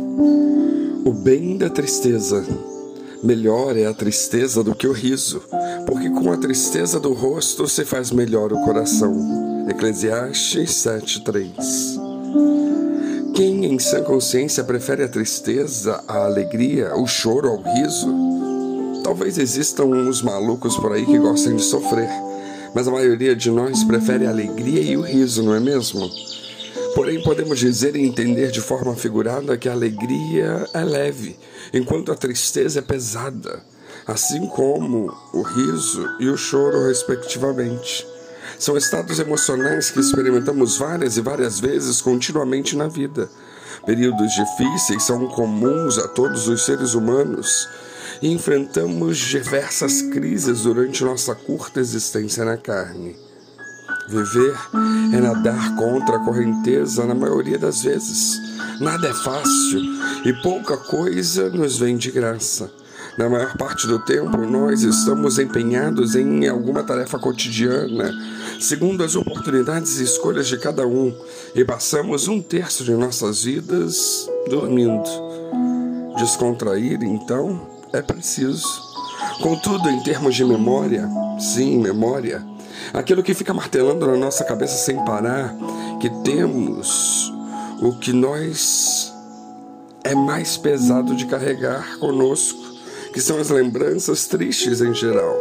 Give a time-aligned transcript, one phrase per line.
[0.00, 2.46] O bem da tristeza.
[3.20, 5.42] Melhor é a tristeza do que o riso,
[5.86, 9.66] porque com a tristeza do rosto se faz melhor o coração.
[9.68, 11.98] Eclesiastes 7:3.
[13.34, 18.14] Quem em sã consciência prefere a tristeza à alegria, o choro ao riso?
[19.02, 22.10] Talvez existam uns malucos por aí que gostem de sofrer,
[22.72, 26.08] mas a maioria de nós prefere a alegria e o riso, não é mesmo?
[26.94, 31.38] Porém, podemos dizer e entender de forma figurada que a alegria é leve,
[31.72, 33.62] enquanto a tristeza é pesada,
[34.06, 38.06] assim como o riso e o choro, respectivamente.
[38.58, 43.28] São estados emocionais que experimentamos várias e várias vezes continuamente na vida.
[43.86, 47.68] Períodos difíceis são comuns a todos os seres humanos
[48.20, 53.27] e enfrentamos diversas crises durante nossa curta existência na carne.
[54.08, 54.56] Viver
[55.12, 58.40] é nadar contra a correnteza na maioria das vezes.
[58.80, 59.82] Nada é fácil
[60.24, 62.70] e pouca coisa nos vem de graça.
[63.18, 68.10] Na maior parte do tempo, nós estamos empenhados em alguma tarefa cotidiana,
[68.58, 71.14] segundo as oportunidades e escolhas de cada um,
[71.54, 75.02] e passamos um terço de nossas vidas dormindo.
[76.16, 77.60] Descontrair, então,
[77.92, 78.66] é preciso.
[79.42, 82.42] Contudo, em termos de memória, sim, memória,
[82.92, 85.54] aquilo que fica martelando na nossa cabeça sem parar,
[86.00, 87.32] que temos
[87.80, 89.12] o que nós
[90.04, 92.58] é mais pesado de carregar conosco,
[93.12, 95.36] que são as lembranças tristes em geral.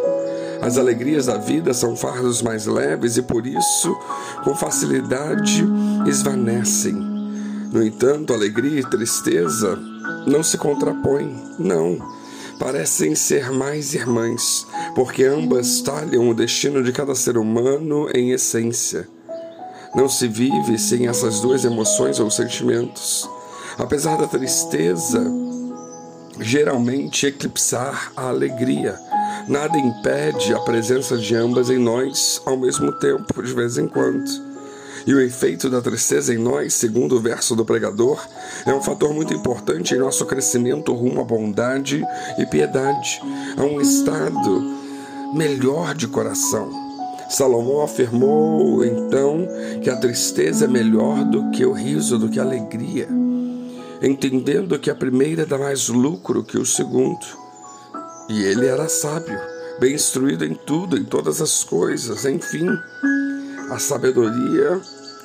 [0.62, 3.96] As alegrias da vida são fardos mais leves e por isso,
[4.44, 5.64] com facilidade,
[6.08, 6.94] esvanecem.
[7.72, 9.78] No entanto, alegria e tristeza
[10.26, 12.17] não se contrapõem, não
[12.59, 19.08] parecem ser mais irmãs, porque ambas talham o destino de cada ser humano em essência.
[19.95, 23.30] Não se vive sem essas duas emoções ou sentimentos.
[23.78, 25.23] Apesar da tristeza
[26.39, 28.95] geralmente eclipsar a alegria,
[29.47, 34.47] nada impede a presença de ambas em nós ao mesmo tempo, de vez em quando.
[35.07, 38.28] E o efeito da tristeza em nós, segundo o verso do pregador,
[38.66, 42.03] é um fator muito importante em nosso crescimento rumo à bondade
[42.38, 43.22] e piedade,
[43.56, 44.62] a um estado
[45.34, 46.69] melhor de coração.
[47.29, 49.47] Salomão afirmou então
[49.81, 53.07] que a tristeza é melhor do que o riso, do que a alegria,
[54.01, 57.25] entendendo que a primeira dá mais lucro que o segundo.
[58.28, 59.40] E ele era sábio,
[59.79, 62.67] bem instruído em tudo, em todas as coisas, enfim.
[63.69, 64.81] A sabedoria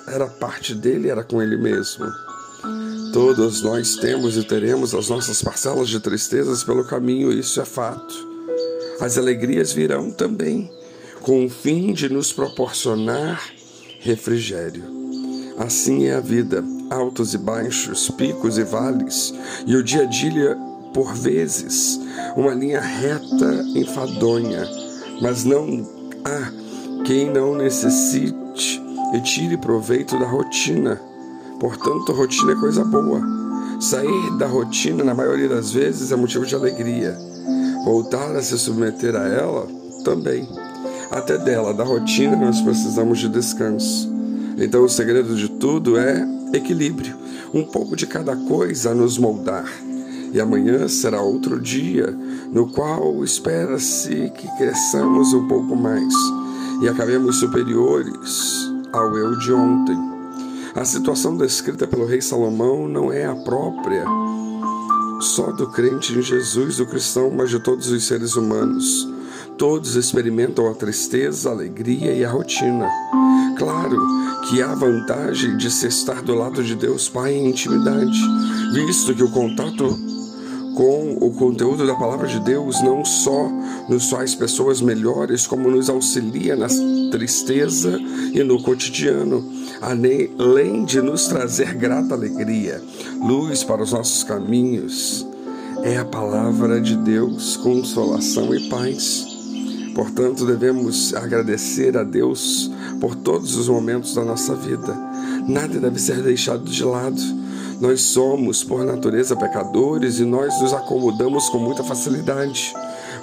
[0.07, 2.07] era parte dele, era com ele mesmo.
[3.13, 8.15] Todos nós temos e teremos as nossas parcelas de tristezas pelo caminho, isso é fato.
[9.01, 10.71] As alegrias virão também,
[11.21, 13.43] com o fim de nos proporcionar
[14.01, 14.85] refrigério.
[15.59, 19.35] Assim é a vida, altos e baixos, picos e vales,
[19.67, 20.57] e o dia a dia,
[20.95, 22.01] por vezes,
[22.37, 24.67] uma linha reta enfadonha,
[25.21, 25.87] mas não
[26.25, 31.01] há quem não necessite e tire proveito da rotina.
[31.61, 33.21] Portanto, rotina é coisa boa.
[33.81, 37.17] Sair da rotina, na maioria das vezes, é motivo de alegria.
[37.85, 39.69] Voltar a se submeter a ela,
[40.05, 40.49] também.
[41.11, 44.11] Até dela, da rotina, nós precisamos de descanso.
[44.57, 47.15] Então, o segredo de tudo é equilíbrio.
[47.53, 49.71] Um pouco de cada coisa a nos moldar.
[50.33, 52.17] E amanhã será outro dia
[52.51, 56.15] no qual espera-se que cresçamos um pouco mais
[56.83, 58.62] e acabemos superiores
[58.93, 59.97] ao eu de ontem.
[60.75, 64.05] A situação descrita pelo rei Salomão não é a própria
[65.23, 69.09] só do crente em Jesus, do cristão, mas de todos os seres humanos.
[69.57, 72.89] Todos experimentam a tristeza, a alegria e a rotina.
[73.57, 73.99] Claro
[74.49, 78.19] que há vantagem de se estar do lado de Deus Pai em intimidade,
[78.73, 79.97] visto que o contato
[80.75, 83.51] com o conteúdo da palavra de Deus não só
[83.89, 86.69] nos faz pessoas melhores, como nos auxilia na
[87.11, 87.99] tristeza
[88.33, 89.45] e no cotidiano,
[89.81, 92.83] além de nos trazer grata alegria,
[93.21, 95.27] luz para os nossos caminhos.
[95.83, 99.27] É a palavra de Deus, consolação e paz.
[99.95, 102.71] Portanto, devemos agradecer a Deus
[103.01, 104.97] por todos os momentos da nossa vida.
[105.47, 107.21] Nada deve ser deixado de lado
[107.83, 112.73] nós somos, por natureza, pecadores e nós nos acomodamos com muita facilidade.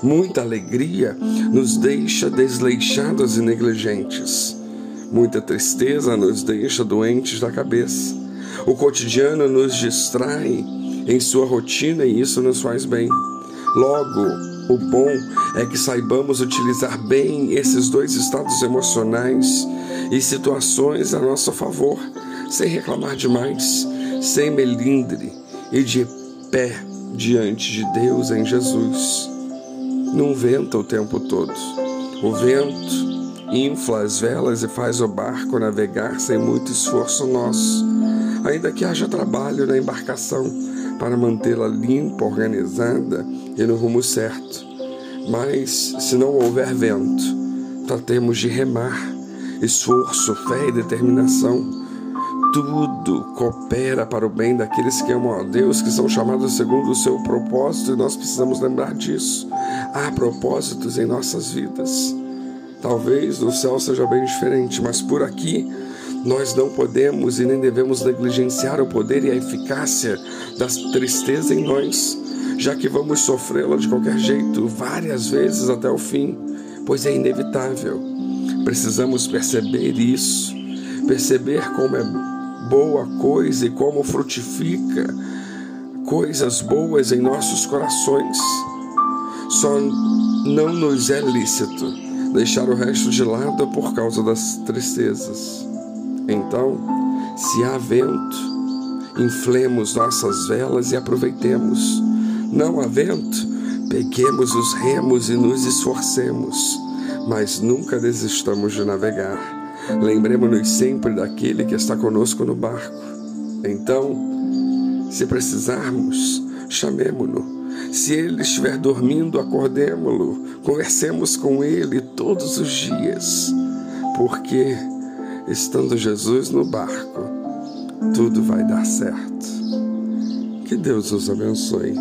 [0.03, 1.15] Muita alegria
[1.49, 4.57] nos deixa desleixados e negligentes.
[5.13, 8.13] Muita tristeza nos deixa doentes da cabeça.
[8.67, 10.65] O cotidiano nos distrai
[11.07, 13.07] em sua rotina e isso nos faz bem.
[13.77, 15.09] Logo, o bom
[15.55, 19.65] é que saibamos utilizar bem esses dois estados emocionais
[20.11, 21.97] e situações a nosso favor,
[22.49, 23.87] sem reclamar demais
[24.21, 25.33] sem melindre
[25.71, 26.07] e de
[26.51, 26.75] pé
[27.13, 29.29] diante de Deus em Jesus.
[30.13, 31.53] Não venta o tempo todo.
[32.21, 33.09] O vento
[33.51, 37.85] infla as velas e faz o barco navegar sem muito esforço nosso,
[38.43, 40.45] ainda que haja trabalho na embarcação
[40.99, 43.25] para mantê-la limpa, organizada
[43.57, 44.67] e no rumo certo.
[45.29, 47.23] Mas se não houver vento,
[47.87, 48.99] tratemos de remar,
[49.61, 51.88] esforço, fé e determinação.
[52.51, 56.95] Tudo coopera para o bem daqueles que amam a Deus, que são chamados segundo o
[56.95, 59.47] seu propósito, e nós precisamos lembrar disso.
[59.93, 62.15] Há propósitos em nossas vidas.
[62.81, 65.69] Talvez o céu seja bem diferente, mas por aqui
[66.25, 70.17] nós não podemos e nem devemos negligenciar o poder e a eficácia
[70.57, 72.17] da tristeza em nós,
[72.57, 76.37] já que vamos sofrê-la de qualquer jeito, várias vezes até o fim,
[76.85, 78.01] pois é inevitável.
[78.65, 80.53] Precisamos perceber isso,
[81.07, 82.03] perceber como é
[82.69, 85.13] boa coisa e como frutifica
[86.05, 88.37] coisas boas em nossos corações.
[89.49, 89.79] Só
[90.45, 91.91] não nos é lícito
[92.33, 95.67] deixar o resto de lado por causa das tristezas.
[96.27, 96.77] Então,
[97.35, 98.37] se há vento,
[99.17, 102.01] inflemos nossas velas e aproveitemos.
[102.51, 103.47] Não há vento,
[103.89, 106.77] peguemos os remos e nos esforcemos,
[107.27, 109.58] mas nunca desistamos de navegar.
[110.01, 112.95] Lembremos-nos sempre daquele que está conosco no barco.
[113.63, 117.59] Então, se precisarmos, chamemo-no
[117.91, 123.53] se ele estiver dormindo, acordemo-lo, conversemos com ele todos os dias,
[124.15, 124.77] porque
[125.47, 127.21] estando Jesus no barco,
[128.13, 129.47] tudo vai dar certo.
[130.65, 131.95] Que Deus os abençoe.